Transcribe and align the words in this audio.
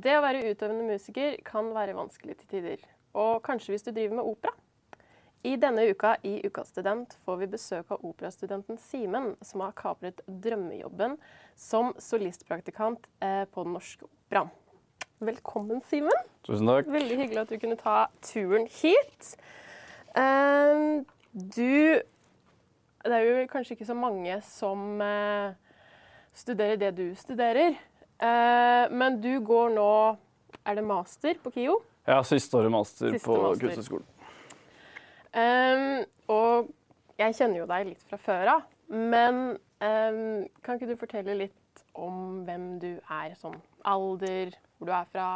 Det 0.00 0.12
å 0.16 0.22
være 0.24 0.46
utøvende 0.48 0.86
musiker 0.86 1.36
kan 1.44 1.72
være 1.74 1.96
vanskelig 1.98 2.38
til 2.40 2.50
tider. 2.54 2.82
Og 3.18 3.40
kanskje 3.44 3.74
hvis 3.74 3.84
du 3.84 3.90
driver 3.90 4.20
med 4.20 4.28
opera. 4.30 4.54
I 5.44 5.54
denne 5.56 5.86
uka 5.88 6.14
i 6.28 6.34
Ukas 6.44 6.68
student 6.68 7.14
får 7.24 7.38
vi 7.40 7.48
besøk 7.54 7.92
av 7.94 8.02
operastudenten 8.04 8.76
Simen, 8.80 9.32
som 9.40 9.62
har 9.64 9.72
kapret 9.76 10.20
drømmejobben 10.28 11.16
som 11.56 11.94
solistpraktikant 12.00 13.08
eh, 13.24 13.46
på 13.48 13.64
Den 13.64 13.72
Norske 13.76 14.04
Opera. 14.04 14.44
Velkommen, 15.24 15.80
Simen. 15.88 16.28
Tusen 16.44 16.68
takk. 16.68 16.92
Veldig 16.92 17.18
hyggelig 17.22 17.42
at 17.42 17.52
du 17.52 17.58
kunne 17.60 17.80
ta 17.80 17.96
turen 18.24 18.68
hit. 18.68 19.34
Eh, 20.12 20.86
du 21.32 22.00
Det 23.00 23.16
er 23.16 23.24
jo 23.24 23.48
kanskje 23.48 23.78
ikke 23.78 23.88
så 23.88 23.96
mange 23.96 24.40
som 24.44 25.00
eh, 25.00 25.56
studerer 26.36 26.76
det 26.76 26.96
du 27.00 27.06
studerer. 27.16 27.80
Eh, 28.20 28.90
men 28.92 29.20
du 29.22 29.32
går 29.40 29.70
nå 29.72 29.92
Er 30.68 30.76
det 30.76 30.84
master 30.84 31.38
på 31.40 31.52
KIO? 31.54 31.78
Ja, 32.08 32.18
siste 32.26 32.58
året 32.58 32.72
master 32.72 33.14
Siste 33.14 33.28
på. 33.28 33.36
Kunsthøgskolen. 33.60 34.06
Um, 35.30 36.00
og 36.32 36.70
jeg 37.20 37.36
kjenner 37.38 37.60
jo 37.60 37.66
deg 37.70 37.92
litt 37.92 38.00
fra 38.10 38.18
før 38.18 38.48
av, 38.56 38.62
men 38.90 39.36
um, 39.78 40.40
kan 40.64 40.74
ikke 40.74 40.88
du 40.90 40.96
fortelle 40.98 41.36
litt 41.38 41.84
om 41.94 42.40
hvem 42.48 42.64
du 42.82 42.88
er? 42.98 43.36
Sånn 43.38 43.54
alder, 43.86 44.50
hvor 44.78 44.90
du 44.90 44.94
er 44.96 45.06
fra? 45.12 45.28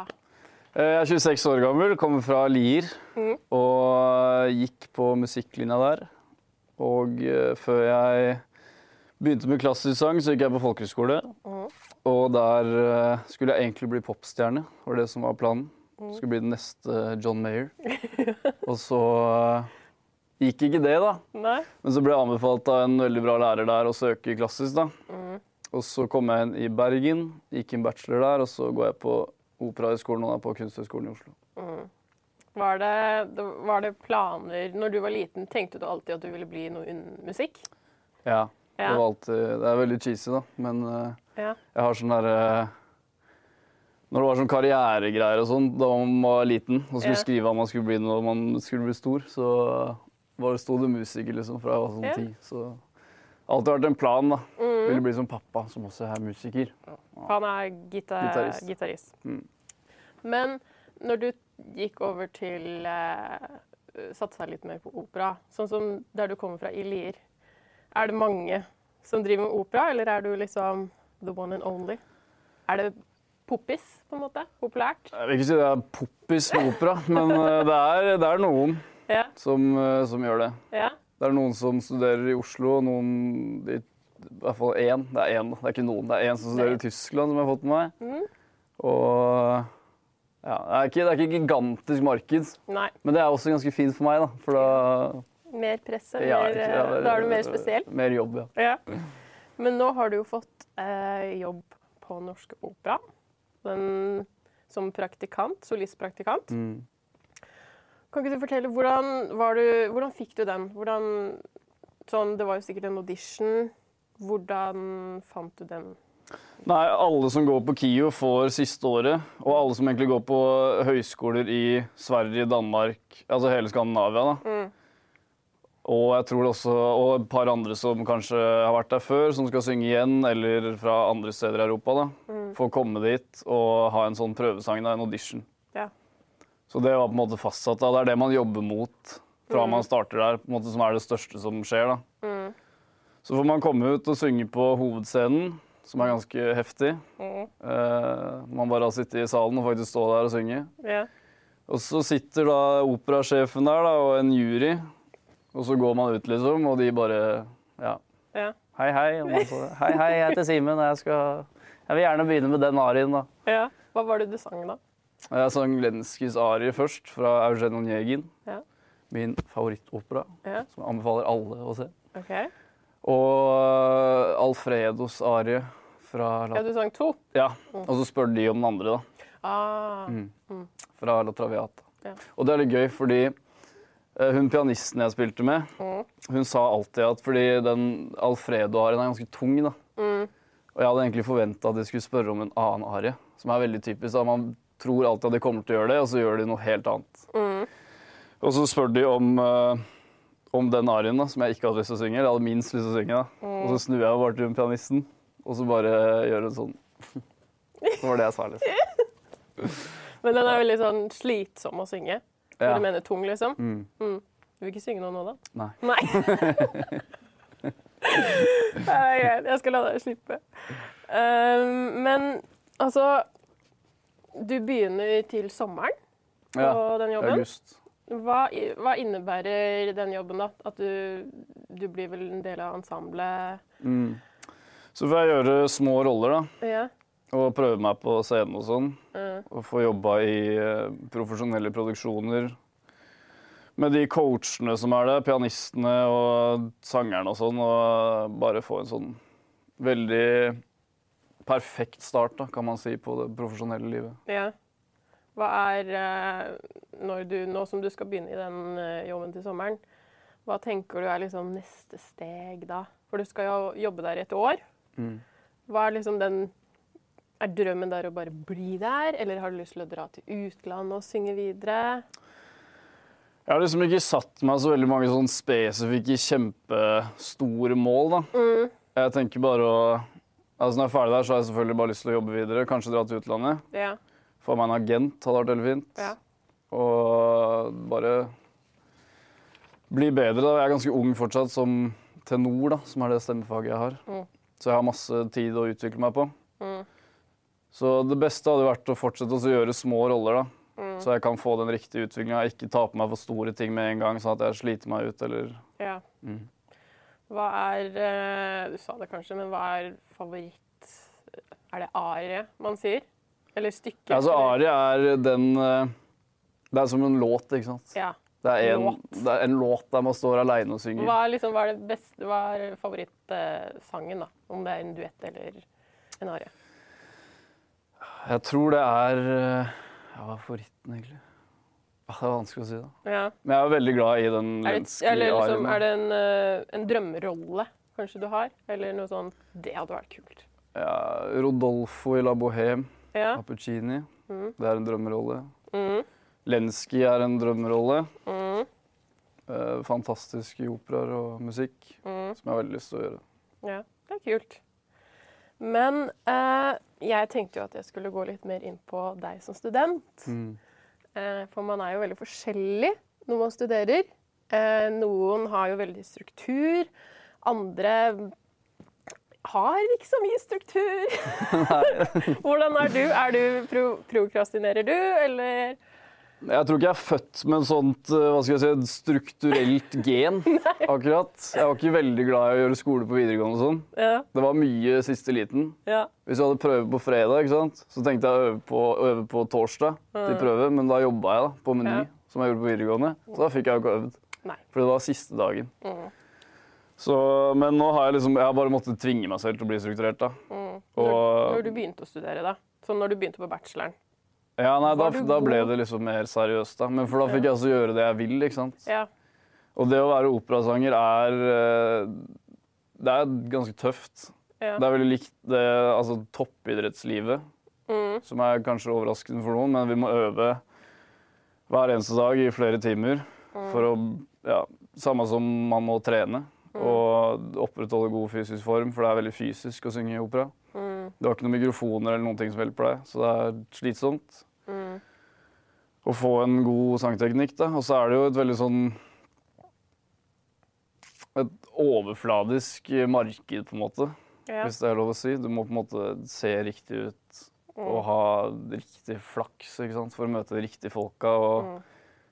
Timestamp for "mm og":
3.15-4.51, 25.09-25.83, 88.03-89.63, 125.85-126.15, 189.97-190.81, 197.35-198.53, 239.15-239.65, 400.49-401.05, 426.73-427.53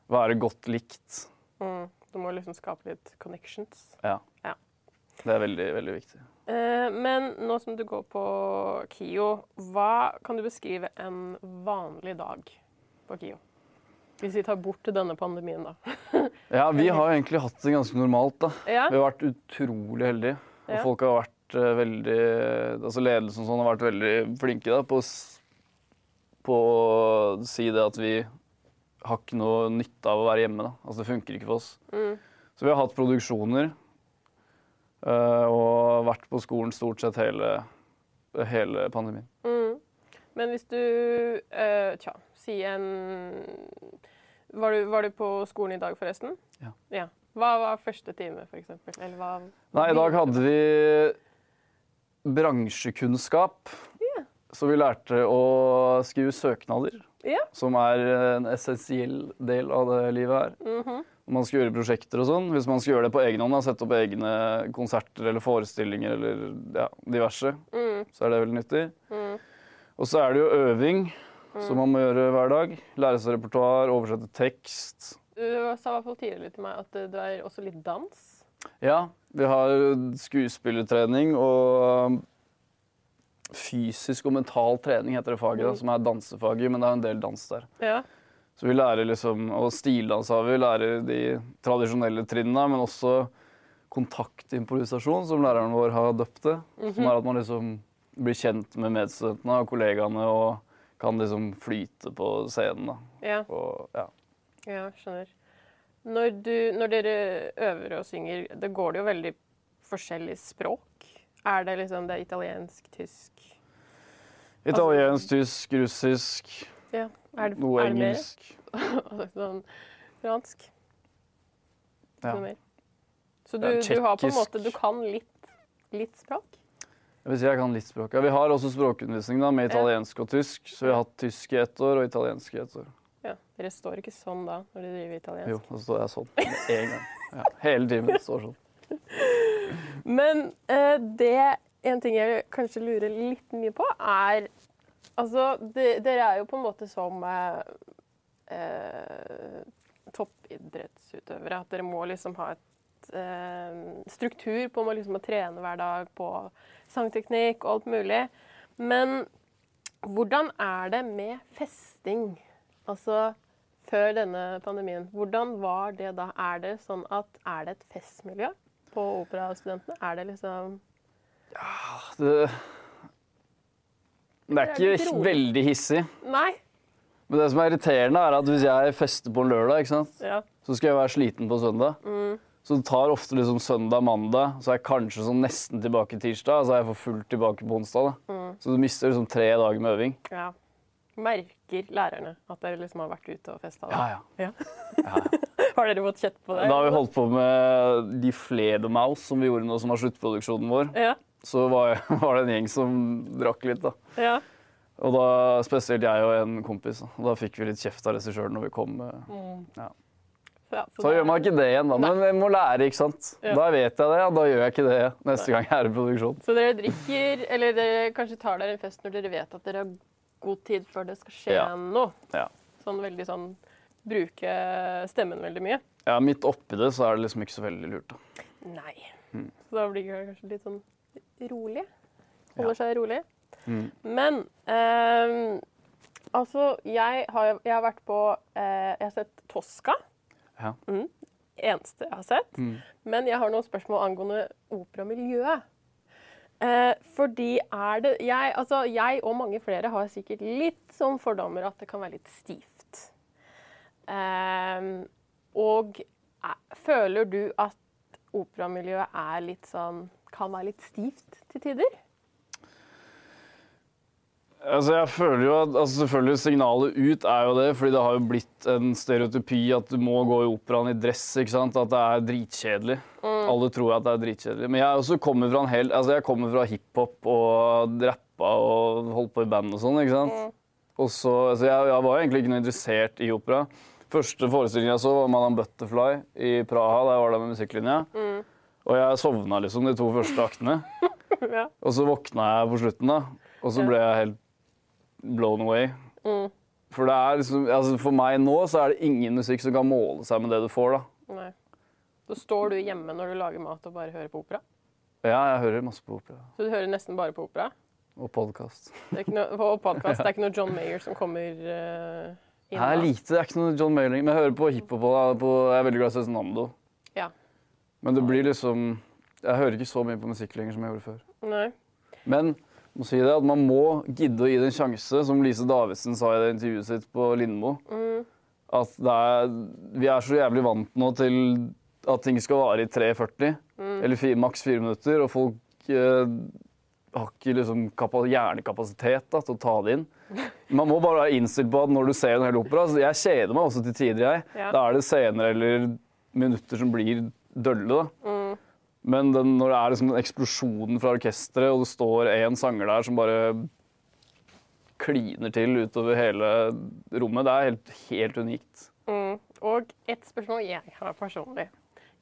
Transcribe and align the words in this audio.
være 0.09 0.39
godt 0.39 0.61
likt. 0.67 1.27
Mm. 1.59 1.89
Du 2.13 2.19
må 2.19 2.31
liksom 2.33 2.53
skape 2.55 2.85
litt 2.85 3.11
connections. 3.19 3.97
Ja. 4.03 4.19
Ja. 4.45 4.53
Det 5.17 5.33
er 5.35 5.39
veldig, 5.39 5.73
veldig 5.73 5.93
viktig. 6.01 6.19
Eh, 6.45 6.89
men 6.91 7.33
nå 7.47 7.55
som 7.63 7.77
du 7.79 7.83
går 7.87 8.03
på 8.11 8.23
KIO, 8.91 9.27
hva 9.71 10.13
kan 10.25 10.35
du 10.39 10.43
beskrive 10.43 10.89
en 10.99 11.37
vanlig 11.63 12.17
dag 12.19 12.43
på 13.07 13.17
KIO? 13.21 13.37
Hvis 14.21 14.35
vi 14.37 14.43
tar 14.45 14.59
bort 14.61 14.83
denne 14.95 15.15
pandemien, 15.19 15.63
da. 15.63 15.75
Ja, 16.53 16.67
vi 16.75 16.85
har 16.93 17.09
egentlig 17.15 17.39
hatt 17.41 17.61
det 17.63 17.73
ganske 17.73 17.97
normalt, 17.97 18.35
da. 18.43 18.51
Ja? 18.69 18.89
Vi 18.91 18.99
har 18.99 19.07
vært 19.11 19.23
utrolig 19.31 20.09
heldige. 20.11 20.37
Og 20.67 20.75
Ja. 20.77 20.83
folk 20.83 21.01
har 21.03 21.15
vært 21.23 21.55
eh, 21.59 21.73
veldig 21.79 22.19
Altså 22.85 23.01
ledelsen 23.03 23.47
sånn 23.47 23.59
har 23.59 23.73
vært 23.73 23.83
veldig 23.89 24.13
flinke 24.39 24.71
da, 24.71 24.83
på, 24.87 24.99
på 26.47 26.59
å 26.59 27.47
si 27.47 27.65
det 27.73 27.83
at 27.83 27.97
vi 27.99 28.13
har 29.03 29.19
ikke 29.19 29.35
noe 29.39 29.67
nytte 29.73 30.07
av 30.07 30.21
å 30.21 30.27
være 30.29 30.45
hjemme. 30.45 30.63
da. 30.69 30.73
Altså 30.85 31.03
Det 31.03 31.09
funker 31.09 31.35
ikke 31.39 31.49
for 31.49 31.59
oss. 31.59 31.71
Mm. 31.91 32.13
Så 32.55 32.67
vi 32.67 32.71
har 32.71 32.79
hatt 32.79 32.95
produksjoner 32.95 33.71
og 35.03 36.05
vært 36.07 36.29
på 36.31 36.39
skolen 36.39 36.71
stort 36.71 37.03
sett 37.03 37.17
hele, 37.19 37.57
hele 38.49 38.85
pandemien. 38.93 39.27
Mm. 39.43 39.79
Men 40.39 40.53
hvis 40.53 40.63
du 40.71 40.79
uh, 40.79 41.93
Tja, 42.01 42.13
si 42.39 42.55
en 42.65 42.85
var 44.53 44.71
du, 44.71 44.85
var 44.89 45.03
du 45.03 45.09
på 45.13 45.27
skolen 45.49 45.75
i 45.75 45.81
dag, 45.81 45.97
forresten? 45.97 46.37
Ja. 46.93 47.07
Hva 47.33 47.51
var 47.57 47.81
første 47.81 48.13
time, 48.13 48.45
eksempel? 48.53 48.93
Eller 48.99 49.17
hva 49.17 49.31
Nei, 49.73 49.87
i 49.89 49.97
dag 49.97 50.13
hadde 50.13 50.43
vi 50.43 50.59
bransjekunnskap. 52.37 53.73
Så 54.53 54.69
vi 54.69 54.77
lærte 54.77 55.23
å 55.25 55.41
skrive 56.05 56.33
søknader. 56.35 57.01
Ja. 57.23 57.39
som 57.55 57.77
er 57.79 58.01
en 58.35 58.47
essensiell 58.51 59.31
del 59.39 59.69
av 59.71 59.87
det 59.87 60.09
livet 60.17 60.35
her. 60.35 60.55
Mhm. 60.59 61.05
Når 61.23 61.33
man 61.37 61.45
skal 61.47 61.59
gjøre 61.61 61.71
prosjekter 61.73 62.19
og 62.19 62.27
sånn. 62.27 62.49
Hvis 62.51 62.65
man 62.67 62.79
skal 62.83 62.93
gjøre 62.95 63.07
det 63.07 63.13
på 63.15 63.21
egen 63.23 63.39
hånd, 63.39 63.55
sette 63.63 63.85
opp 63.85 63.93
egne 63.95 64.31
konserter 64.75 65.29
eller 65.31 65.39
forestillinger 65.39 66.11
eller 66.17 66.41
ja, 66.75 66.87
diverse, 67.07 67.53
Mm. 67.71 68.05
så 68.11 68.25
er 68.25 68.29
det 68.33 68.39
veldig 68.43 68.57
nyttig. 68.59 68.91
Mm. 69.09 69.37
Og 69.99 70.05
så 70.09 70.19
er 70.19 70.33
det 70.33 70.41
jo 70.41 70.49
øving, 70.67 71.13
som 71.63 71.77
man 71.77 71.91
må 71.93 71.99
gjøre 72.03 72.31
hver 72.33 72.49
dag. 72.49 72.75
Lære 72.97 73.19
seg 73.23 73.37
repertoar, 73.37 73.87
oversette 73.93 74.27
tekst. 74.35 75.13
Du 75.37 75.41
sa 75.41 75.89
i 75.89 75.93
hvert 75.95 76.03
fall 76.09 76.15
tidligere 76.19 76.51
til 76.53 76.63
meg 76.63 76.77
at 76.83 76.91
det 77.13 77.15
er 77.23 77.43
også 77.47 77.63
litt 77.63 77.79
dans. 77.85 78.43
Ja, 78.83 79.07
vi 79.33 79.43
har 79.47 79.69
skuespillertrening 80.19 81.35
og 81.39 82.19
fysisk 83.53 84.25
og 84.29 84.33
mental 84.37 84.77
trening 84.83 85.15
heter 85.17 85.35
det 85.35 85.39
faget, 85.39 85.63
da, 85.63 85.71
Mm. 85.71 85.77
som 85.77 85.89
er 85.89 85.97
dansefaget, 85.99 86.71
men 86.71 86.81
det 86.81 86.87
er 86.89 86.93
en 86.93 87.01
del 87.01 87.19
dans 87.19 87.47
der. 87.49 87.63
Ja. 87.81 88.01
Så 88.59 88.67
vi 88.69 88.75
lærer 88.75 89.07
liksom, 89.07 89.47
og 89.51 89.71
stildans 89.73 90.29
har 90.29 90.43
vi, 90.45 90.57
lærer 90.61 91.01
de 91.07 91.21
tradisjonelle 91.65 92.25
trinnene, 92.29 92.67
men 92.69 92.83
også 92.83 93.23
kontaktimprovisasjon, 93.93 95.25
som 95.29 95.41
læreren 95.43 95.73
vår 95.73 95.93
har 95.93 96.13
døpt 96.17 96.43
det. 96.45 96.57
Som 96.95 97.07
er 97.07 97.17
at 97.17 97.25
man 97.25 97.39
liksom 97.39 97.73
blir 98.13 98.37
kjent 98.37 98.77
med 98.81 98.93
medstudentene 98.93 99.59
og 99.61 99.69
kollegaene 99.69 100.25
og 100.29 100.47
kan 101.01 101.17
liksom 101.19 101.51
flyte 101.59 102.13
på 102.15 102.27
scenen. 102.53 102.93
da. 102.93 102.97
Ja, 103.25 103.39
Og, 103.49 103.89
ja. 103.97 104.05
ja 104.69 104.85
skjønner. 105.01 105.31
Når, 106.03 106.29
du, 106.43 106.55
når 106.75 106.91
dere 106.91 107.15
øver 107.69 107.97
og 107.99 108.05
synger, 108.05 108.45
det 108.59 108.69
går 108.75 108.93
det 108.93 109.01
jo 109.01 109.07
veldig 109.07 109.33
forskjellig 109.87 110.37
språk. 110.39 111.09
Er 111.47 111.65
det 111.67 111.77
liksom 111.79 112.07
det 112.07 112.17
er 112.17 112.25
italiensk, 112.27 112.87
tysk 112.95 113.49
Italiensk, 114.63 115.27
tysk, 115.27 115.73
russisk, 115.75 116.53
ja. 116.95 117.09
Er 117.37 117.53
det, 117.53 117.59
noe 117.61 117.81
er 117.81 117.93
det 117.93 117.97
engelsk. 117.97 118.49
sånn 119.39 119.61
fransk? 120.23 120.67
Ja. 122.23 122.33
Noe 122.33 122.41
mer? 122.47 122.59
Så 123.49 123.59
du, 123.59 123.67
Ja, 123.67 123.81
du 123.81 124.01
har 124.01 124.17
på 124.17 124.27
en 124.29 124.33
måte 124.33 124.59
Du 124.63 124.71
kan 124.73 125.01
litt, 125.03 125.49
litt 125.91 126.15
språk? 126.17 126.59
Jeg 127.23 127.31
vil 127.31 127.39
si 127.39 127.45
jeg 127.47 127.55
kan 127.55 127.71
litt 127.71 127.87
språk. 127.87 128.15
Ja, 128.17 128.21
vi 128.23 128.31
har 128.35 128.51
også 128.51 128.67
språkundervisning 128.73 129.39
da, 129.39 129.51
med 129.55 129.69
italiensk 129.69 130.17
og 130.19 130.27
tysk. 130.31 130.67
Så 130.67 130.83
vi 130.83 130.91
har 130.91 131.05
hatt 131.05 131.13
tysk 131.21 131.53
i 131.55 131.61
ett 131.61 131.83
år 131.83 132.01
og 132.01 132.07
italiensk 132.09 132.57
i 132.57 132.59
ett 132.65 132.73
år. 132.81 132.89
Ja. 133.23 133.37
Dere 133.55 133.71
står 133.71 134.01
ikke 134.01 134.11
sånn 134.11 134.41
da 134.43 134.57
når 134.65 134.81
dere 134.81 134.95
driver 134.97 135.21
italiensk? 135.21 135.53
Jo, 135.53 135.59
da 135.69 135.79
står 135.85 136.01
jeg 136.01 136.11
sånn 136.11 136.27
med 136.35 136.73
en 136.75 136.91
gang. 136.91 137.05
Ja, 137.29 137.45
hele 137.63 137.87
timen 137.93 138.19
står 138.25 138.43
sånn. 138.49 138.57
Men 140.03 140.49
uh, 140.69 140.97
det 140.99 141.37
En 141.83 141.99
ting 141.99 142.13
jeg 142.15 142.43
kanskje 142.53 142.79
lurer 142.79 143.11
litt 143.11 143.55
mye 143.55 143.71
på, 143.75 143.83
er 143.99 144.45
Altså, 145.19 145.57
de, 145.61 145.87
dere 146.03 146.27
er 146.27 146.41
jo 146.41 146.47
på 146.49 146.57
en 146.57 146.65
måte 146.65 146.87
som 146.89 147.23
eh, 147.27 147.59
eh, 148.55 149.59
toppidrettsutøvere. 150.15 151.61
At 151.61 151.73
dere 151.73 151.85
må 151.85 152.01
liksom 152.09 152.35
ha 152.39 152.53
et 152.55 153.11
eh, 153.13 153.77
struktur 154.09 154.65
på 154.73 154.85
å 154.85 154.97
liksom 154.97 155.19
trene 155.23 155.61
hver 155.61 155.79
dag 155.81 156.09
på 156.17 156.31
sangteknikk 156.93 157.63
og 157.63 157.75
alt 157.75 157.93
mulig. 157.93 158.23
Men 158.81 159.23
hvordan 160.03 160.49
er 160.59 160.91
det 160.95 161.05
med 161.07 161.55
festing? 161.59 162.33
Altså 162.89 163.31
før 163.89 164.13
denne 164.15 164.59
pandemien. 164.63 165.07
Hvordan 165.11 165.57
var 165.61 165.91
det 165.97 166.15
da? 166.17 166.29
Er 166.39 166.61
det 166.63 166.77
sånn 166.83 167.03
at 167.13 167.27
er 167.45 167.67
det 167.67 167.77
et 167.77 167.85
festmiljø 167.93 168.49
på 168.93 169.03
operastudentene? 169.23 169.97
Er 170.01 170.17
det 170.19 170.27
liksom 170.33 170.79
Ja, 171.53 171.99
det 172.17 172.49
Det 174.47 174.63
er 174.63 174.95
ikke 174.97 175.19
veldig 175.23 175.63
hissig. 175.65 176.03
Nei. 176.27 176.51
Men 177.31 177.39
det 177.39 177.51
som 177.51 177.61
er 177.63 177.69
irriterende, 177.71 178.19
er 178.19 178.35
at 178.37 178.49
hvis 178.49 178.65
jeg 178.67 178.95
fester 178.97 179.33
på 179.33 179.45
en 179.45 179.53
lørdag? 179.53 179.87
Ja. 180.21 180.41
så 180.63 180.75
skal 180.77 180.91
jeg 180.91 180.97
være 180.99 181.13
sliten 181.15 181.49
på 181.49 181.59
søndag. 181.61 181.95
Mm. 182.05 182.35
Så 182.63 182.77
det 182.79 182.85
tar 182.87 183.11
ofte 183.11 183.35
liksom 183.35 183.59
søndag, 183.59 184.03
mandag, 184.03 184.59
så 184.63 184.71
er 184.71 184.77
jeg 184.77 184.85
kanskje 184.87 185.25
sånn 185.25 185.41
nesten 185.43 185.81
tilbake 185.83 186.19
tirsdag. 186.19 186.67
Så 186.67 186.75
er 186.75 186.83
jeg 186.83 186.89
for 186.91 187.01
fullt 187.07 187.29
tilbake 187.31 187.65
på 187.67 187.79
onsdag. 187.79 188.11
da. 188.11 188.33
Mm. 188.33 188.51
Så 188.63 188.71
du 188.75 188.83
mister 188.83 189.09
liksom 189.11 189.25
tre 189.27 189.49
dager 189.51 189.79
med 189.83 189.97
øving. 189.97 190.19
ja. 190.31 190.51
Merker 191.13 191.89
lærerne 191.93 192.31
at 192.49 192.61
dere 192.63 192.79
liksom 192.79 193.03
har 193.03 193.11
vært 193.11 193.27
ute 193.29 193.53
og 193.53 193.59
festa? 193.61 193.85
Ja, 193.91 194.15
ja. 194.41 194.47
Har 195.75 195.85
dere 195.89 196.01
fått 196.05 196.23
kjett 196.23 196.39
på 196.41 196.55
det? 196.57 196.63
Da 196.69 196.73
har 196.73 196.87
vi 196.87 196.93
holdt 196.95 197.11
på 197.13 197.25
med 197.29 198.09
de 198.23 198.31
Fledermaus 198.33 199.21
som 199.21 199.41
vi 199.41 199.45
gjorde 199.45 199.67
nå, 199.69 199.77
som 199.81 199.93
var 199.93 200.01
sluttproduksjonen 200.01 200.73
vår. 200.73 200.89
Så 201.43 201.67
var, 201.71 201.99
var 202.23 202.35
det 202.37 202.43
en 202.45 202.53
gjeng 202.55 202.69
som 202.71 202.93
drakk 203.39 203.65
litt, 203.67 203.81
da. 203.83 203.91
ja. 204.17 204.39
Og 205.03 205.11
da 205.15 205.23
spesielt 205.65 206.03
jeg 206.05 206.23
og 206.23 206.31
en 206.37 206.59
kompis. 206.63 206.99
Og 207.17 207.25
da 207.25 207.33
fikk 207.35 207.57
vi 207.59 207.65
litt 207.65 207.81
kjeft 207.81 208.05
av 208.07 208.13
regissøren 208.15 208.53
når 208.53 208.67
vi 208.67 208.73
kom. 208.75 208.93
Mm. 209.01 209.63
ja 209.75 209.87
Ja. 210.73 210.83
så 210.95 211.01
Så 211.01 211.11
gjør 211.15 211.25
man 211.27 211.41
ikke 211.41 211.51
det 211.57 211.65
igjen, 211.71 211.89
da. 211.89 211.97
Men 212.01 212.21
jeg 212.21 212.35
må 212.37 212.47
lære, 212.53 212.85
ikke 212.87 212.99
sant. 212.99 213.31
Ja. 213.43 213.55
Da 213.57 213.65
vet 213.73 213.97
jeg 213.97 213.97
det, 214.13 214.19
ja. 214.21 214.29
Da 214.37 214.43
gjør 214.47 214.61
jeg 214.63 214.73
ikke 214.73 214.85
det 214.87 214.99
neste 215.27 215.51
gang 215.55 215.65
jeg 215.67 215.75
er 215.79 215.89
i 215.89 215.93
produksjon. 215.97 216.37
Så 216.45 216.55
dere 216.57 216.77
drikker, 216.77 217.43
eller 217.57 217.75
dere 217.77 218.05
kanskje 218.15 218.37
tar 218.45 218.61
dere 218.61 218.77
en 218.77 218.81
fest 218.85 219.03
når 219.03 219.15
dere 219.17 219.33
vet 219.33 219.57
at 219.59 219.65
dere 219.67 219.83
har 219.83 219.91
god 220.45 220.63
tid 220.69 220.87
før 220.93 221.09
det 221.09 221.17
skal 221.19 221.35
skje 221.41 221.57
Ja. 221.57 221.65
noe? 221.75 222.13
Ja. 222.33 222.47
Sånn 222.85 223.01
veldig 223.03 223.25
sånn 223.27 223.49
Bruke 224.03 224.53
stemmen 225.07 225.39
veldig 225.39 225.61
mye? 225.63 225.77
Ja, 226.05 226.17
midt 226.19 226.43
oppi 226.43 226.75
det 226.79 226.89
så 226.95 227.05
er 227.09 227.15
det 227.15 227.23
liksom 227.25 227.41
ikke 227.45 227.55
så 227.55 227.61
veldig 227.63 227.89
lurt. 227.93 228.07
da. 228.13 228.43
Nei. 228.67 228.95
Mm. 229.33 229.49
Så 229.69 229.77
da 229.77 229.85
blir 229.89 230.03
det 230.03 230.25
kanskje 230.31 230.49
litt 230.51 230.63
sånn 230.65 230.81
rolig? 231.51 231.85
Holder 232.57 232.77
seg 232.77 232.95
rolig? 232.97 233.19
Mm. 233.65 233.91
Men 234.03 234.39
eh, 234.69 235.35
altså, 236.33 236.73
jeg 236.85 237.25
har, 237.29 237.51
jeg 237.63 237.73
har 237.73 237.83
vært 237.85 238.01
på 238.07 238.19
eh, 238.57 238.93
Jeg 238.99 239.05
har 239.05 239.13
sett 239.15 239.45
Tosca. 239.51 239.95
Ja. 240.59 240.73
Mm. 240.87 241.07
Eneste 241.57 242.07
jeg 242.07 242.15
har 242.15 242.25
sett. 242.27 242.57
Mm. 242.57 242.75
Men 243.09 243.29
jeg 243.29 243.39
har 243.39 243.53
noen 243.53 243.65
spørsmål 243.65 244.05
angående 244.07 244.47
operamiljøet. 244.73 245.69
Eh, 246.63 246.93
fordi 247.15 247.57
er 247.59 248.03
det 248.03 248.13
jeg, 248.23 248.53
altså, 248.55 248.83
jeg 248.87 249.19
og 249.23 249.35
mange 249.35 249.59
flere 249.63 249.89
har 249.91 250.11
sikkert 250.11 250.43
litt 250.45 250.95
sånn 250.95 251.17
fordommer 251.19 251.65
at 251.67 251.79
det 251.81 251.89
kan 251.89 252.03
være 252.03 252.17
litt 252.17 252.31
stivt. 252.31 253.01
Eh, 254.07 254.87
og 255.59 255.99
eh, 255.99 256.59
føler 256.85 257.27
du 257.29 257.41
at 257.61 257.79
operamiljøet 258.33 259.17
er 259.23 259.43
litt 259.45 259.67
sånn 259.69 260.05
Kan 260.33 260.53
være 260.55 260.71
litt 260.71 260.81
stivt 260.81 261.43
til 261.53 261.61
tider? 261.61 261.99
Altså, 264.63 264.93
jeg 264.95 265.09
føler 265.11 265.41
jo 265.43 265.55
at 265.59 265.73
altså, 265.75 265.97
Selvfølgelig 266.05 266.39
signalet 266.39 266.95
ut 266.95 267.25
er 267.27 267.47
jo 267.49 267.55
det, 267.57 267.65
fordi 267.75 267.91
det 267.91 268.03
har 268.05 268.13
jo 268.15 268.27
blitt 268.29 268.67
en 268.71 268.93
stereotypi 268.95 269.59
at 269.75 269.91
du 269.91 269.97
må 269.99 270.21
gå 270.29 270.37
i 270.45 270.51
operaen 270.53 270.93
i 270.93 270.95
dress. 270.95 271.25
ikke 271.41 271.51
sant? 271.51 271.75
At 271.79 271.91
det 271.91 271.99
er 271.99 272.23
dritkjedelig. 272.29 272.97
Alle 273.27 273.69
tror 273.75 273.97
at 273.97 274.05
det 274.07 274.13
er 274.13 274.21
dritkjedelig. 274.23 274.69
Men 274.71 274.79
jeg 274.79 275.01
også 275.01 275.19
kommer 275.27 275.51
fra 275.51 275.65
hel, 275.73 275.91
altså 275.91 276.15
jeg 276.15 276.25
kommer 276.29 276.53
fra 276.55 276.63
hiphop 276.69 277.29
og 277.33 277.97
rappa 278.07 278.53
og 278.63 279.11
holdt 279.17 279.33
på 279.35 279.43
i 279.43 279.51
band 279.51 279.75
og 279.75 279.83
sånn. 279.83 279.99
ikke 279.99 280.15
sant? 280.15 280.55
Og 281.01 281.09
så, 281.11 281.33
altså 281.51 281.67
jeg, 281.67 281.91
jeg 281.91 282.05
var 282.07 282.21
egentlig 282.21 282.43
ikke 282.43 282.53
noe 282.53 282.61
interessert 282.63 283.19
i 283.25 283.31
opera. 283.35 283.65
Første 284.13 284.47
forestillingen 284.53 284.93
jeg 284.93 285.03
så, 285.03 285.11
var 285.17 285.31
Madame 285.35 285.59
Butterfly 285.59 286.09
i 286.39 286.55
Praha. 286.69 286.99
Der 287.09 287.15
jeg 287.17 287.23
var 287.25 287.35
der 287.35 287.43
med 287.43 287.53
musikklinja. 287.57 287.99
Og 288.83 288.97
jeg 288.99 289.19
sovna 289.21 289.59
liksom 289.63 289.87
de 289.87 289.95
to 289.97 290.09
første 290.15 290.43
aktene. 290.43 290.79
ja. 291.57 291.67
Og 291.83 291.95
så 291.95 292.07
våkna 292.07 292.49
jeg 292.49 292.71
på 292.71 292.79
slutten, 292.83 293.13
da. 293.13 293.19
Og 293.63 293.75
så 293.75 293.85
ble 293.87 293.99
jeg 294.01 294.19
helt 294.19 294.39
blown 295.39 295.63
away. 295.63 295.87
Mm. 296.27 296.49
For 296.93 297.09
det 297.09 297.15
er 297.15 297.39
liksom, 297.39 297.67
altså 297.73 297.97
for 298.01 298.15
meg 298.15 298.37
nå 298.43 298.57
så 298.69 298.83
er 298.83 298.93
det 298.93 299.07
ingen 299.07 299.39
musikk 299.39 299.63
som 299.63 299.73
kan 299.75 299.87
måle 299.87 300.27
seg 300.27 300.43
med 300.43 300.51
det 300.53 300.61
du 300.65 300.69
får, 300.71 300.97
da. 300.97 301.37
Nei. 301.39 301.51
Så 302.27 302.37
står 302.39 302.73
du 302.73 302.81
hjemme 302.81 303.15
når 303.15 303.33
du 303.33 303.39
lager 303.39 303.63
mat 303.63 303.87
og 303.89 303.95
bare 303.95 304.13
hører 304.13 304.29
på 304.31 304.43
opera? 304.43 304.61
Ja, 305.23 305.39
jeg 305.53 305.63
hører 305.63 305.83
masse 305.87 306.03
på 306.03 306.17
opera 306.17 306.41
Så 306.57 306.65
du 306.65 306.69
hører 306.71 306.89
nesten 306.91 307.15
bare 307.19 307.31
på 307.35 307.47
opera? 307.47 307.69
og 308.15 308.29
podkast. 308.31 308.91
Det 309.09 309.25
og 309.57 309.81
podcast, 309.81 310.19
det 310.19 310.27
er 310.27 310.35
ikke 310.35 310.43
noe 310.43 310.53
John 310.53 310.73
Mayer 310.73 311.01
som 311.01 311.15
kommer 311.17 311.57
uh, 311.65 312.33
inn? 312.69 312.77
Er 312.77 312.99
lite, 313.01 313.25
det 313.31 313.39
er 313.39 313.47
ikke 313.47 313.59
noe 313.59 313.75
John 313.79 313.95
Mayer 313.95 314.13
men 314.13 314.29
jeg 314.29 314.37
hører 314.37 314.55
på 314.57 314.69
hiphop 314.75 315.05
jeg 315.07 315.77
er 315.79 315.87
veldig 315.87 316.01
glad 316.01 316.11
i 316.11 316.15
Cezinando. 316.17 316.67
Men 318.03 318.15
det 318.17 318.23
blir 318.27 318.43
liksom 318.49 318.97
Jeg 319.43 319.55
hører 319.59 319.75
ikke 319.77 319.87
så 319.89 320.03
mye 320.07 320.19
på 320.19 320.29
musikk 320.31 320.53
lenger 320.59 320.75
som 320.75 320.83
jeg 320.85 320.93
gjorde 320.93 321.05
før. 321.07 321.17
Nei. 321.51 321.65
Men 322.31 322.53
må 322.95 323.05
si 323.09 323.17
det, 323.19 323.31
at 323.33 323.43
man 323.43 323.63
må 323.67 323.81
gidde 324.07 324.45
å 324.45 324.47
gi 324.47 324.59
det 324.61 324.69
en 324.69 324.75
sjanse, 324.77 325.23
som 325.27 325.41
Lise 325.43 325.65
Davidsen 325.67 326.15
sa 326.15 326.29
i 326.35 326.39
det 326.43 326.51
intervjuet 326.53 326.85
sitt 326.87 327.07
på 327.11 327.31
Lindmo. 327.41 327.73
Mm. 327.91 328.21
At 328.73 328.93
er, 329.01 329.49
vi 329.99 330.07
er 330.13 330.23
så 330.23 330.37
jævlig 330.39 330.63
vant 330.65 330.91
nå 330.95 331.09
til 331.17 331.35
at 332.09 332.23
ting 332.25 332.39
skal 332.43 332.61
vare 332.61 332.85
i 332.85 332.91
3,40, 332.91 333.55
Mm. 333.73 334.03
eller 334.05 334.15
fire, 334.21 334.37
maks 334.37 334.61
fire 334.63 334.79
minutter, 334.79 335.19
og 335.25 335.31
folk 335.33 335.89
eh, 335.89 336.27
har 337.17 337.27
ikke 337.33 337.55
liksom 337.57 337.87
kapa- 337.97 338.21
hjernekapasitet 338.29 339.25
da, 339.33 339.41
til 339.41 339.55
å 339.55 339.59
ta 339.59 339.73
det 339.81 339.95
inn. 339.97 340.03
Man 340.77 340.87
må 340.87 340.99
bare 341.01 341.23
være 341.25 341.39
innstilt 341.39 341.71
på 341.73 341.81
at 341.83 341.89
når 341.91 342.05
du 342.11 342.13
ser 342.13 342.35
en 342.37 342.45
hel 342.45 342.59
opera 342.61 342.85
så 342.87 343.01
Jeg 343.01 343.17
kjeder 343.19 343.53
meg 343.57 343.65
også 343.65 343.81
til 343.83 343.95
tider, 343.97 344.21
jeg. 344.27 344.43
Ja. 344.55 344.69
Da 344.71 344.83
er 344.87 344.93
det 344.93 345.03
scener 345.09 345.51
eller 345.55 345.87
minutter 346.37 346.77
som 346.79 346.93
blir 346.93 347.25
dølle. 347.55 348.03
da. 348.03 348.29
Mm. 348.29 348.57
Men 349.03 349.31
den, 349.35 349.55
når 349.59 349.71
det 349.71 349.77
er 349.77 349.93
liksom 349.93 350.11
eksplosjonen 350.15 350.99
fra 351.03 351.15
orkesteret, 351.17 351.73
og 351.73 351.83
det 351.83 351.91
står 351.91 352.31
én 352.31 352.55
sanger 352.59 352.87
der 352.87 353.07
som 353.07 353.19
bare 353.19 353.39
kliner 355.03 355.51
til 355.51 355.81
utover 355.83 356.15
hele 356.15 356.49
rommet, 357.19 357.43
det 357.43 357.53
er 357.53 357.67
helt, 357.67 357.93
helt 358.07 358.39
unikt. 358.39 358.85
Mm. 359.09 359.35
Og 359.63 359.91
et 360.07 360.23
spørsmål 360.27 360.63
jeg 360.63 360.95
har 360.99 361.17
personlig. 361.19 361.67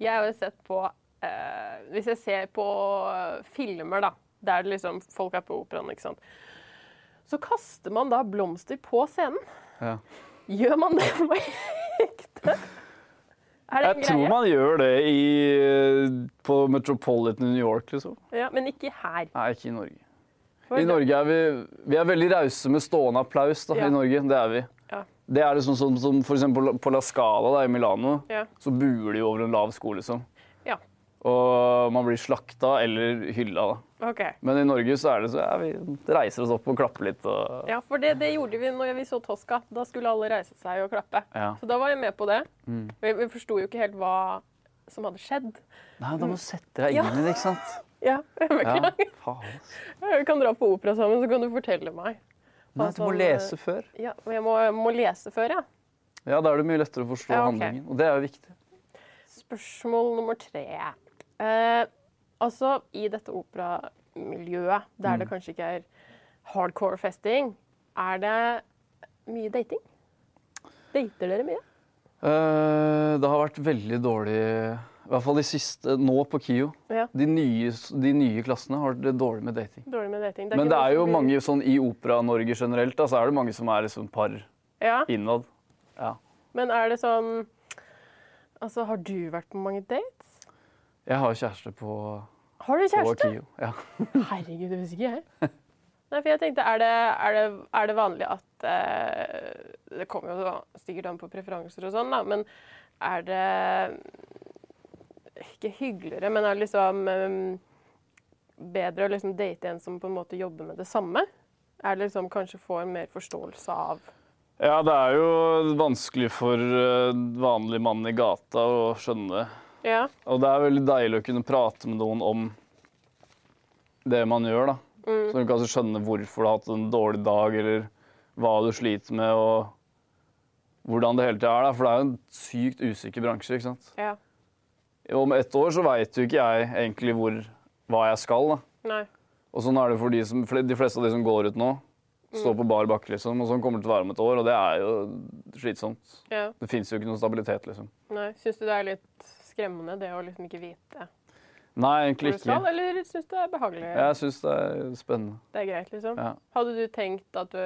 Jeg 0.02 0.16
har 0.16 0.26
jo 0.26 0.34
sett 0.34 0.58
på 0.66 0.80
eh, 1.22 1.76
Hvis 1.94 2.08
jeg 2.10 2.18
ser 2.18 2.48
på 2.54 2.66
filmer, 3.54 4.02
da, 4.02 4.12
der 4.42 4.66
liksom, 4.66 5.02
folk 5.14 5.38
er 5.38 5.46
på 5.46 5.62
operaen, 5.62 5.92
ikke 5.94 6.08
sant, 6.10 6.32
så 7.30 7.38
kaster 7.42 7.94
man 7.94 8.10
da 8.12 8.24
blomster 8.28 8.80
på 8.82 9.06
scenen. 9.08 9.40
Ja. 9.80 9.98
Gjør 10.52 10.80
man 10.82 10.98
det 10.98 11.08
på 11.20 11.38
ekte? 12.02 12.58
Jeg 13.72 13.96
greie? 13.96 14.04
tror 14.08 14.28
man 14.30 14.46
gjør 14.50 14.78
det 14.82 14.92
i, 15.08 16.28
på 16.44 16.56
Metropolitan 16.72 17.48
New 17.54 17.60
York, 17.62 17.92
liksom. 17.96 18.18
Ja, 18.36 18.50
men 18.52 18.68
ikke 18.72 18.92
her. 19.02 19.28
Nei, 19.34 19.52
ikke 19.56 19.70
i 19.70 19.76
Norge. 19.76 20.00
For 20.68 20.80
I 20.80 20.86
Norge 20.88 21.12
er 21.22 21.26
vi, 21.28 21.40
vi 21.92 21.98
er 22.00 22.06
veldig 22.08 22.30
rause 22.34 22.70
med 22.72 22.84
stående 22.84 23.20
applaus. 23.26 23.66
da, 23.68 23.76
Ja. 23.76 23.88
i 23.88 23.90
Norge, 23.92 24.22
Det 24.28 24.38
er 24.38 24.50
vi. 24.50 24.62
Ja. 24.92 25.04
Det 25.32 25.42
er 25.44 25.56
liksom 25.56 25.76
sånn 25.80 25.98
som 26.00 26.22
for 26.24 26.36
eksempel 26.36 26.78
på 26.80 26.92
La 26.92 27.00
Scala 27.02 27.52
da, 27.58 27.64
i 27.64 27.68
Milano. 27.72 28.24
Ja. 28.30 28.46
Så 28.60 28.72
buer 28.72 29.14
de 29.14 29.22
over 29.22 29.44
en 29.44 29.52
lav 29.52 29.72
sko, 29.72 29.94
liksom. 29.94 30.22
Ja. 31.24 31.30
Og 31.32 31.92
man 31.94 32.06
blir 32.08 32.18
slakta 32.18 32.80
eller 32.84 33.28
hylla. 33.36 33.66
da. 34.02 34.10
OK. 34.10 34.22
Men 34.42 34.58
i 34.58 34.64
Norge 34.66 34.96
så 34.98 35.12
er 35.16 35.22
det 35.22 35.30
så 35.36 35.38
ja, 35.44 35.58
vi 35.62 35.70
reiser 36.10 36.42
oss 36.48 36.50
opp 36.56 36.66
og 36.72 36.78
klapper 36.80 37.06
litt. 37.12 37.26
Og, 37.30 37.68
Ja, 37.70 37.80
for 37.86 38.02
det, 38.02 38.16
det 38.20 38.32
gjorde 38.34 38.58
vi 38.58 38.72
når 38.74 38.96
vi 38.98 39.04
så 39.06 39.20
Tosca. 39.22 39.62
Da 39.70 39.84
skulle 39.86 40.10
alle 40.10 40.30
reise 40.34 40.56
seg 40.58 40.82
og 40.86 40.90
klappe. 40.96 41.22
ja. 41.36 41.52
Så 41.62 41.68
da 41.70 41.78
var 41.78 41.90
jeg 41.94 42.00
med 42.02 42.16
på 42.18 42.26
det. 42.26 42.40
Mm. 42.66 42.88
Vi, 43.02 43.14
vi 43.22 43.28
forsto 43.30 43.60
jo 43.62 43.68
ikke 43.70 43.84
helt 43.84 43.94
hva 44.02 44.42
som 44.90 45.06
hadde 45.06 45.22
skjedd. 45.22 45.52
Nei, 46.02 46.16
da 46.18 46.26
må 46.26 46.34
du 46.34 46.42
sette 46.42 46.82
deg 46.88 46.96
Ja. 46.98 47.04
inn 47.06 47.20
i 47.22 47.28
det, 47.28 47.36
ikke 47.38 47.46
sant? 47.54 47.78
Ja, 48.02 48.16
jeg 48.42 48.50
Ja, 48.50 48.80
beklager. 48.82 49.12
faen. 49.22 49.60
Vi 50.02 50.24
kan 50.26 50.40
dra 50.42 50.56
på 50.58 50.72
opera 50.74 50.96
sammen, 50.98 51.22
så 51.22 51.28
kan 51.30 51.44
du 51.46 51.52
fortelle 51.54 51.92
meg. 51.94 52.18
Nei, 52.74 52.88
du 52.98 53.02
må 53.04 53.12
lese 53.14 53.60
før. 53.62 53.84
Ja, 54.00 54.16
jeg 54.26 54.42
må, 54.42 54.56
må 54.74 54.90
lese 54.96 55.30
før, 55.30 55.54
ja. 55.54 55.62
Ja, 56.26 56.40
da 56.42 56.50
er 56.50 56.58
det 56.58 56.66
mye 56.66 56.80
lettere 56.82 57.06
å 57.06 57.10
forstå 57.12 57.30
Ja, 57.30 57.44
okay. 57.46 57.60
handlingen. 57.62 57.86
Og 57.94 57.98
det 58.02 58.08
er 58.08 58.16
jo 58.18 58.24
viktig. 58.26 58.56
Spørsmål 59.32 60.10
nummer 60.18 60.36
tre. 60.42 60.66
Eh, 61.42 61.86
altså, 62.42 62.76
i 62.94 63.08
dette 63.12 63.34
operamiljøet, 63.34 64.84
der 65.02 65.18
det 65.18 65.28
Mm. 65.28 65.32
kanskje 65.32 65.54
ikke 65.56 65.70
er 65.78 65.82
hardcore 66.54 66.98
festing, 66.98 67.56
er 67.98 68.18
det 68.18 68.62
mye 69.28 69.50
dating? 69.50 69.80
Dater 70.94 71.28
dere 71.28 71.44
mye? 71.48 71.60
Eh, 72.24 73.18
det 73.18 73.28
har 73.30 73.48
vært 73.48 73.58
veldig 73.66 74.02
dårlig 74.04 74.80
I 75.08 75.10
hvert 75.12 75.24
fall 75.24 75.36
de 75.36 75.44
siste 75.44 75.98
nå 75.98 76.24
på 76.30 76.40
KIO. 76.40 76.72
Ja. 76.90 77.08
De 77.14 77.26
nye, 77.26 77.72
de 78.00 78.14
nye 78.14 78.44
klassene 78.44 78.78
har 78.80 78.94
det 78.94 79.18
dårlig 79.18 79.42
med 79.44 79.56
dating. 79.56 79.84
Dårlig 79.90 80.10
med 80.10 80.22
dating. 80.22 80.50
Men 80.56 80.70
det 80.70 80.78
er 80.78 80.94
jo 80.94 81.06
blir- 81.06 81.12
mange 81.12 81.38
sånn 81.42 81.62
i 81.66 81.78
Opera-Norge 81.80 82.56
generelt, 82.56 82.96
da, 82.96 83.04
så 83.08 83.18
er 83.22 83.26
det 83.26 83.34
mange 83.34 83.54
som 83.54 83.68
er 83.68 83.82
liksom 83.82 84.10
par 84.10 84.30
Ja, 84.80 85.04
innad. 85.10 85.44
Ja. 85.98 86.16
men 86.54 86.70
er 86.72 86.90
det 86.90 87.00
sånn 87.00 87.46
Altså, 88.62 88.86
har 88.86 88.96
du 88.98 89.32
vært 89.32 89.50
på 89.50 89.58
mange 89.58 89.82
dates? 89.88 90.31
Jeg 91.10 91.18
har 91.18 91.34
kjæreste 91.34 91.72
på, 91.74 91.96
Har 92.62 92.78
du 92.78 92.86
på 92.86 92.92
kjæreste? 92.94 93.32
KIO. 93.32 93.46
Ja. 93.60 93.72
Herregud, 94.32 94.70
det 94.70 94.80
visste 94.84 94.98
ikke 94.98 95.10
jeg. 95.10 95.24
Nei, 96.12 96.20
for 96.20 96.28
jeg 96.28 96.42
tenkte, 96.42 96.68
er 96.68 96.82
det, 96.82 96.92
er 96.92 97.36
det, 97.38 97.44
er 97.80 97.88
det 97.88 97.96
vanlig 97.96 98.28
at 98.28 98.66
eh, 98.68 100.00
Det 100.02 100.08
kommer 100.12 100.36
jo 100.36 100.56
sikkert 100.84 101.08
an 101.08 101.20
på 101.22 101.30
preferanser 101.32 101.88
og 101.88 101.94
sånn, 101.96 102.12
da, 102.12 102.20
men 102.28 102.44
er 103.02 103.24
det 103.26 103.46
Ikke 105.56 105.72
hyggeligere, 105.80 106.30
men 106.30 106.46
er 106.46 106.58
det 106.58 106.66
liksom 106.66 107.08
eh, 107.08 107.38
bedre 108.76 109.08
å 109.08 109.14
liksom 109.16 109.38
date 109.40 109.72
en 109.72 109.80
som 109.82 110.02
på 110.02 110.12
en 110.12 110.18
måte 110.20 110.40
jobber 110.40 110.74
med 110.74 110.82
det 110.84 110.90
samme? 110.90 111.24
Er 111.82 111.96
det 111.96 112.10
liksom 112.10 112.28
kanskje 112.30 112.60
få 112.62 112.84
en 112.84 112.92
mer 112.94 113.08
forståelse 113.10 113.78
av 113.90 114.04
ja, 114.62 114.76
det 114.86 114.94
er 114.94 115.16
jo 115.18 115.30
vanskelig 115.74 116.28
for 116.30 116.54
eh, 116.54 117.16
vanlig 117.42 117.80
mann 117.82 118.06
i 118.06 118.12
gata 118.14 118.62
å 118.62 118.84
skjønne 118.94 119.40
det. 119.40 119.46
Ja. 119.88 120.06
Og 120.30 120.42
det 120.44 120.50
er 120.50 120.66
veldig 120.68 120.84
deilig 120.88 121.20
å 121.22 121.26
kunne 121.26 121.46
prate 121.48 121.90
med 121.90 122.00
noen 122.02 122.24
om 122.26 122.48
det 124.12 124.24
man 124.30 124.46
gjør, 124.48 124.74
da. 124.74 124.78
Mm. 125.06 125.28
Så 125.32 125.34
du 125.34 125.46
kan 125.46 125.56
altså 125.58 125.70
skjønne 125.70 126.02
hvorfor 126.06 126.44
du 126.44 126.48
har 126.50 126.58
hatt 126.60 126.74
en 126.74 126.90
dårlig 126.94 127.22
dag, 127.26 127.56
eller 127.58 127.88
hva 128.42 128.56
du 128.66 128.72
sliter 128.76 129.18
med, 129.18 129.34
og 129.38 130.90
hvordan 130.90 131.18
det 131.18 131.26
hele 131.28 131.42
tida 131.42 131.54
er. 131.54 131.68
da. 131.68 131.72
For 131.78 131.86
det 131.88 131.92
er 131.94 132.02
jo 132.02 132.08
en 132.08 132.18
sykt 132.42 132.84
usikker 132.86 133.26
bransje, 133.26 133.58
ikke 133.58 133.70
sant. 133.72 133.94
ja. 134.00 134.18
Om 135.12 135.34
ett 135.36 135.56
år 135.58 135.74
så 135.76 135.82
veit 135.84 136.16
jo 136.16 136.24
ikke 136.24 136.38
jeg 136.38 136.68
egentlig 136.72 137.14
hvor, 137.18 137.40
hva 137.92 138.04
jeg 138.12 138.20
skal, 138.22 138.46
da. 138.54 138.58
Nei. 138.88 139.02
Og 139.52 139.66
sånn 139.66 139.80
er 139.82 139.92
det 139.92 139.98
for 140.00 140.14
de, 140.14 140.22
som, 140.30 140.46
for 140.48 140.62
de 140.64 140.78
fleste 140.80 141.02
av 141.02 141.08
de 141.08 141.12
som 141.12 141.26
går 141.26 141.50
ut 141.52 141.58
nå. 141.60 141.72
Står 142.32 142.54
på 142.56 142.64
bar 142.64 142.88
bakke, 142.88 143.12
liksom. 143.12 143.42
Og 143.44 143.50
sånn 143.50 143.60
kommer 143.60 143.82
det 143.82 143.84
til 143.84 143.92
å 143.92 143.96
være 143.98 144.06
om 144.06 144.14
et 144.14 144.22
år, 144.24 144.40
og 144.40 144.48
det 144.48 144.54
er 144.56 144.78
jo 144.80 144.92
slitsomt. 145.60 146.14
Ja. 146.32 146.46
Det 146.64 146.70
fins 146.72 146.94
jo 146.94 147.02
ikke 147.02 147.10
noen 147.10 147.20
stabilitet, 147.20 147.68
liksom. 147.68 147.90
Nei. 148.16 148.30
Syns 148.40 148.62
du 148.62 148.64
det 148.70 148.78
er 148.78 148.88
litt 148.94 149.34
skremmende, 149.52 149.98
det 150.02 150.10
å 150.16 150.22
liksom 150.26 150.48
ikke 150.50 150.62
vite 150.64 151.08
Nei, 151.82 151.94
egentlig 152.10 152.34
ikke. 152.34 152.42
skal, 152.44 152.66
eller 152.68 152.98
syns 153.08 153.28
du 153.30 153.36
det 153.36 153.44
er 153.46 153.52
behagelig? 153.54 153.92
Jeg 153.96 154.16
syns 154.20 154.40
det 154.44 154.56
er 154.60 154.82
spennende. 155.00 155.38
Det 155.54 155.62
er 155.62 155.70
greit, 155.70 155.92
liksom? 155.94 156.18
Ja. 156.20 156.34
Hadde 156.58 156.74
du 156.76 156.82
tenkt 156.92 157.40
at 157.40 157.54
du 157.56 157.62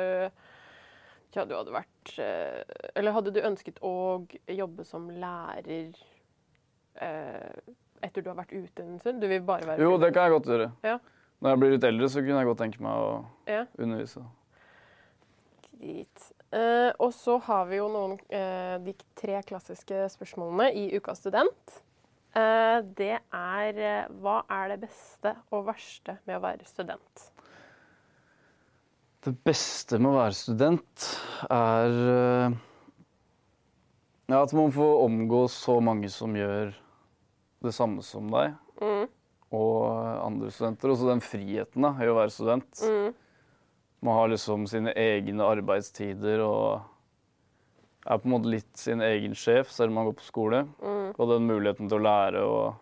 ja, 1.35 1.43
du 1.43 1.51
hadde 1.57 1.73
vært 1.73 2.11
eh, 2.21 2.61
Eller 2.95 3.11
hadde 3.11 3.33
du 3.35 3.41
ønsket 3.43 3.81
å 3.83 3.89
jobbe 4.55 4.85
som 4.87 5.09
lærer 5.09 5.89
eh, 7.01 7.73
etter 8.05 8.21
du 8.23 8.29
har 8.29 8.37
vært 8.37 8.53
ute 8.55 8.85
en 8.85 9.01
stund? 9.01 9.19
Du 9.19 9.27
vil 9.27 9.41
bare 9.43 9.67
være 9.67 9.83
Jo, 9.83 9.97
det 9.99 10.13
kan 10.15 10.29
jeg 10.29 10.35
godt 10.37 10.51
gjøre. 10.53 10.69
Ja. 10.85 10.99
Når 11.41 11.51
jeg 11.55 11.59
blir 11.63 11.73
litt 11.75 11.89
eldre, 11.89 12.07
så 12.13 12.21
kunne 12.23 12.39
jeg 12.39 12.47
godt 12.53 12.61
tenke 12.61 12.85
meg 12.85 13.01
å 13.09 13.09
Ja, 13.51 13.65
undervise. 13.81 14.21
greit. 15.81 16.29
Eh, 16.53 16.91
og 17.01 17.13
så 17.15 17.37
har 17.47 17.65
vi 17.69 17.79
jo 17.79 17.87
noen 17.91 18.13
uh, 18.29 18.75
de 18.83 18.93
tre 19.17 19.39
klassiske 19.47 20.05
spørsmålene 20.13 20.69
i 20.77 20.85
Ukas 20.95 21.23
student. 21.23 21.79
Uh, 22.35 22.83
det 22.97 23.17
er 23.33 23.81
hva 24.21 24.41
er 24.51 24.75
det 24.75 24.81
beste 24.85 25.33
og 25.55 25.65
verste 25.71 26.19
med 26.27 26.37
å 26.37 26.43
være 26.43 26.67
student? 26.69 27.27
Det 29.25 29.33
beste 29.47 29.97
med 29.97 30.11
å 30.11 30.19
være 30.19 30.37
student 30.37 31.07
er 31.49 31.95
ja, 34.29 34.41
at 34.41 34.53
man 34.53 34.73
får 34.73 35.01
omgås 35.05 35.55
så 35.65 35.79
mange 35.81 36.09
som 36.13 36.35
gjør 36.37 36.75
det 37.65 37.73
samme 37.73 38.05
som 38.05 38.29
deg, 38.33 38.53
Mm, 38.81 39.05
og 39.55 39.85
andre 40.25 40.49
studenter. 40.51 40.91
Også 40.91 41.07
den 41.07 41.21
friheten 41.23 41.85
da, 41.85 41.93
i 42.03 42.09
å 42.11 42.17
være 42.17 42.33
student. 42.33 42.81
mm, 42.83 43.13
Man 44.05 44.17
har 44.19 44.29
liksom 44.29 44.67
sine 44.69 44.91
egne 44.93 45.45
arbeidstider 45.49 46.43
og 46.45 46.83
er 48.05 48.19
på 48.21 48.27
en 48.29 48.33
måte 48.35 48.51
litt 48.53 48.77
sin 48.77 49.01
egen 49.01 49.33
sjef 49.37 49.71
selv 49.73 49.89
om 49.89 49.99
man 49.99 50.09
går 50.11 50.17
på 50.19 50.27
skole. 50.27 50.59
mm, 50.77 51.15
Og 51.17 51.29
den 51.31 51.47
muligheten 51.49 51.89
til 51.89 51.97
å 51.97 52.05
lære 52.05 52.43
og 52.45 52.75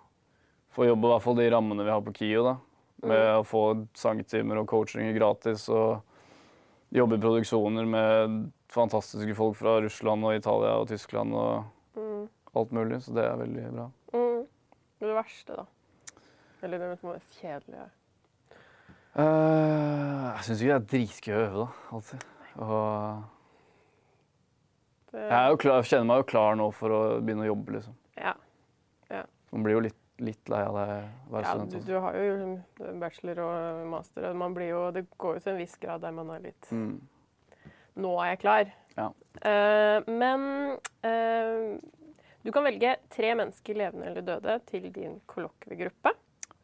få 0.75 0.87
jobbe 0.89 1.07
i 1.07 1.13
hvert 1.13 1.23
fall 1.23 1.37
de 1.39 1.49
rammene 1.53 1.85
vi 1.85 1.93
har 1.93 2.03
på 2.03 2.15
KIO. 2.17 2.43
da. 2.49 2.55
Med 3.03 3.23
å 3.37 3.43
få 3.47 3.63
sangtimer 3.99 4.61
og 4.61 4.67
coaching 4.71 5.09
gratis 5.15 5.65
og 5.71 6.01
jobbe 6.95 7.17
i 7.17 7.23
produksjoner 7.23 7.87
med 7.87 8.37
fantastiske 8.71 9.35
folk 9.35 9.57
fra 9.59 9.77
Russland 9.83 10.23
og 10.27 10.35
Italia 10.35 10.75
og 10.79 10.87
Tyskland 10.91 11.35
og 11.35 11.99
mm, 11.99 12.27
alt 12.59 12.71
mulig. 12.75 13.01
Så 13.03 13.15
det 13.15 13.25
er 13.27 13.39
veldig 13.39 13.71
bra. 13.73 13.89
mm. 14.13 14.45
Det 15.03 15.15
verste, 15.17 15.55
da? 15.59 15.65
Eller 16.63 16.79
det 16.79 16.93
er 16.95 17.23
kjedelige? 17.41 17.89
Eh, 19.13 20.23
jeg 20.33 20.45
syns 20.47 20.61
ikke 20.61 20.71
det 20.71 20.77
er 20.77 20.87
dritgøy 20.93 21.33
å 21.35 21.41
øve, 21.43 21.57
da. 21.63 21.67
Alltid. 21.97 22.25
Og 22.63 22.79
jeg 25.13 25.37
er 25.37 25.51
jo 25.53 25.57
klar, 25.61 25.81
jeg 25.81 25.91
kjenner 25.91 26.09
meg 26.09 26.23
jo 26.23 26.29
klar 26.31 26.55
nå 26.57 26.71
for 26.73 26.93
å 26.93 27.01
begynne 27.21 27.45
å 27.45 27.51
jobbe, 27.51 27.75
liksom. 27.75 27.97
ja. 28.17 28.33
Man 29.53 29.65
blir 29.65 29.75
jo 29.77 29.83
litt, 29.85 29.99
litt 30.25 30.49
lei 30.49 30.61
av 30.65 30.77
det 30.79 30.85
å 30.89 31.33
være 31.35 31.43
Ja, 31.43 31.51
student 31.51 31.73
du, 31.73 31.91
du 31.91 31.97
har 32.01 32.17
jo 32.17 32.93
bachelor 33.01 33.41
og 33.43 33.83
master, 33.91 34.29
og 34.31 34.39
man 34.41 34.55
blir 34.57 34.71
jo, 34.71 34.79
det 34.95 35.05
går 35.21 35.37
jo 35.37 35.43
til 35.45 35.53
en 35.53 35.59
viss 35.61 35.75
grad 35.81 36.01
der 36.05 36.15
man 36.15 36.31
er 36.33 36.47
litt 36.49 36.71
Mm. 36.73 36.95
Nå 38.01 38.11
er 38.23 38.31
jeg 38.31 38.39
klar. 38.41 38.69
Ja. 38.97 39.11
Uh, 39.45 39.99
men 40.09 40.45
uh, 41.05 41.77
du 42.41 42.49
kan 42.49 42.65
velge 42.65 42.95
tre 43.13 43.35
mennesker, 43.37 43.77
levende 43.77 44.07
eller 44.09 44.25
døde, 44.25 44.55
til 44.65 44.87
din 44.95 45.19
kollokviegruppe. 45.29 46.15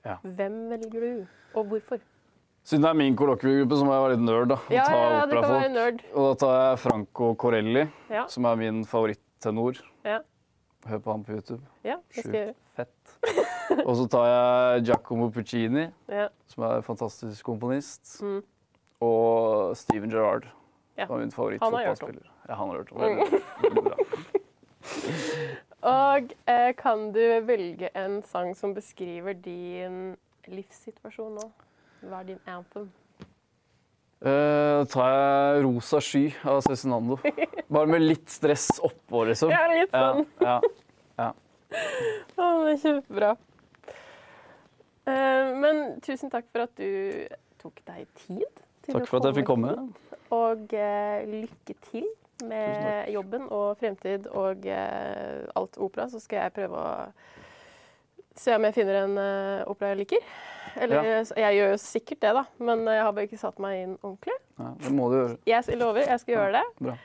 Ja. 0.07 0.15
Hvem 0.23 0.57
velger 0.71 1.05
du, 1.05 1.27
og 1.53 1.69
hvorfor? 1.69 2.01
Siden 2.63 2.83
det 2.83 2.89
er 2.89 2.97
min 2.99 3.15
kollokviegruppe, 3.17 3.77
så 3.79 3.85
må 3.87 3.93
jeg 3.95 4.03
være 4.03 4.15
litt 4.15 4.25
nerd, 4.27 4.49
da. 4.51 4.55
og 4.55 4.73
Ja, 4.75 4.83
ta 4.85 4.97
ja, 4.97 5.11
ja, 5.13 5.21
du 5.25 5.35
kan 5.41 5.51
være 5.55 5.69
nerd. 5.73 6.01
Og 6.13 6.25
da 6.27 6.33
tar 6.45 6.55
jeg 6.59 6.79
Franco 6.83 7.29
Corelli, 7.35 7.85
Ja, 8.11 8.25
som 8.29 8.45
er 8.45 8.55
min 8.59 8.83
favoritttenor. 8.85 9.79
Ja. 10.05 10.19
Hør 10.87 10.99
på 11.03 11.11
han 11.11 11.23
på 11.23 11.31
YouTube. 11.37 11.61
ja 11.83 11.95
det 12.15 12.23
skal 12.23 12.33
jeg 12.35 12.45
gjøre. 12.45 12.55
Fett. 12.75 13.85
Og 13.85 13.95
så 13.97 14.05
tar 14.09 14.25
jeg 14.29 14.83
Giacomo 14.85 15.29
Puccini, 15.29 15.87
Ja. 16.09 16.27
som 16.47 16.63
er 16.63 16.75
en 16.77 16.83
fantastisk 16.83 17.43
komponist. 17.45 18.21
Mm. 18.21 18.43
Og 19.01 19.75
Steven 19.77 20.09
Gerrard, 20.11 20.45
Ja. 20.97 21.05
som 21.07 21.15
er 21.15 21.19
min 21.25 21.31
favorittfotballspiller. 21.31 22.27
Ja, 22.49 22.55
han 22.55 22.69
har 22.69 22.77
hørt 22.77 22.91
om. 22.91 23.01
Mm. 23.01 23.83
Bra. 23.83 23.95
Og 25.81 26.33
eh, 26.47 26.73
kan 26.75 27.11
du 27.15 27.21
velge 27.47 27.89
en 27.95 28.21
sang 28.27 28.53
som 28.55 28.73
beskriver 28.75 29.33
din 29.33 30.17
livssituasjon 30.47 31.35
nå? 31.39 31.45
Hva 32.01 32.21
er 32.21 32.27
din 32.31 32.39
anthem? 32.47 32.89
Uh, 34.19 34.83
tar 34.91 35.13
jeg 35.13 35.63
Rosa 35.63 36.01
sky 36.03 36.23
av 36.47 36.61
Cezinando. 36.65 37.19
Bare 37.71 37.87
med 37.87 38.03
litt 38.03 38.27
stress 38.31 38.67
oppå, 38.83 39.23
liksom. 39.29 39.51
Ja, 39.55 39.65
litt 39.71 39.93
sånn. 39.95 40.25
Ja, 40.43 40.57
ja. 41.19 41.29
Å, 42.39 42.47
det 42.65 42.73
er 42.73 42.81
kjempebra. 42.83 43.33
Uh, 45.09 45.55
men 45.59 45.83
tusen 46.05 46.31
takk 46.31 46.49
for 46.51 46.67
at 46.67 46.75
du 46.77 47.27
tok 47.59 47.79
deg 47.87 48.05
tid 48.27 48.65
Takk 48.89 49.05
for 49.09 49.19
at 49.19 49.29
jeg 49.29 49.39
fikk 49.41 49.49
komme. 49.49 49.75
Og 50.33 50.73
uh, 50.73 51.17
lykke 51.29 51.75
til 51.89 52.07
med 52.47 53.09
jobben 53.11 53.47
og 53.51 53.77
fremtid 53.79 54.27
og 54.31 54.65
eh, 54.65 55.43
alt 55.59 55.77
opera. 55.77 56.07
Så 56.09 56.21
skal 56.23 56.45
jeg 56.45 56.55
prøve 56.55 56.79
å 56.79 56.91
se 58.39 58.55
om 58.55 58.67
jeg 58.67 58.77
finner 58.77 59.01
en 59.03 59.17
uh, 59.19 59.69
opera 59.69 59.93
jeg 59.93 60.03
liker. 60.03 60.29
Eller 60.79 61.07
jeg 61.35 61.55
gjør 61.57 61.73
jo 61.73 61.79
sikkert 61.81 62.21
det, 62.23 62.33
da, 62.37 62.43
men 62.61 62.85
jeg 62.87 63.01
har 63.03 63.13
bare 63.15 63.27
ikke 63.27 63.41
satt 63.41 63.57
meg 63.63 63.79
inn 63.81 63.95
ordentlig. 64.05 64.35
Ja, 64.59 64.69
det 64.83 64.91
må 64.95 65.09
du 65.11 65.17
gjøre. 65.17 65.37
Jeg 65.49 65.79
lover, 65.79 66.05
jeg 66.05 66.21
skal 66.23 66.35
gjøre 66.35 66.51
det. 66.59 66.65
Bra. 66.79 66.97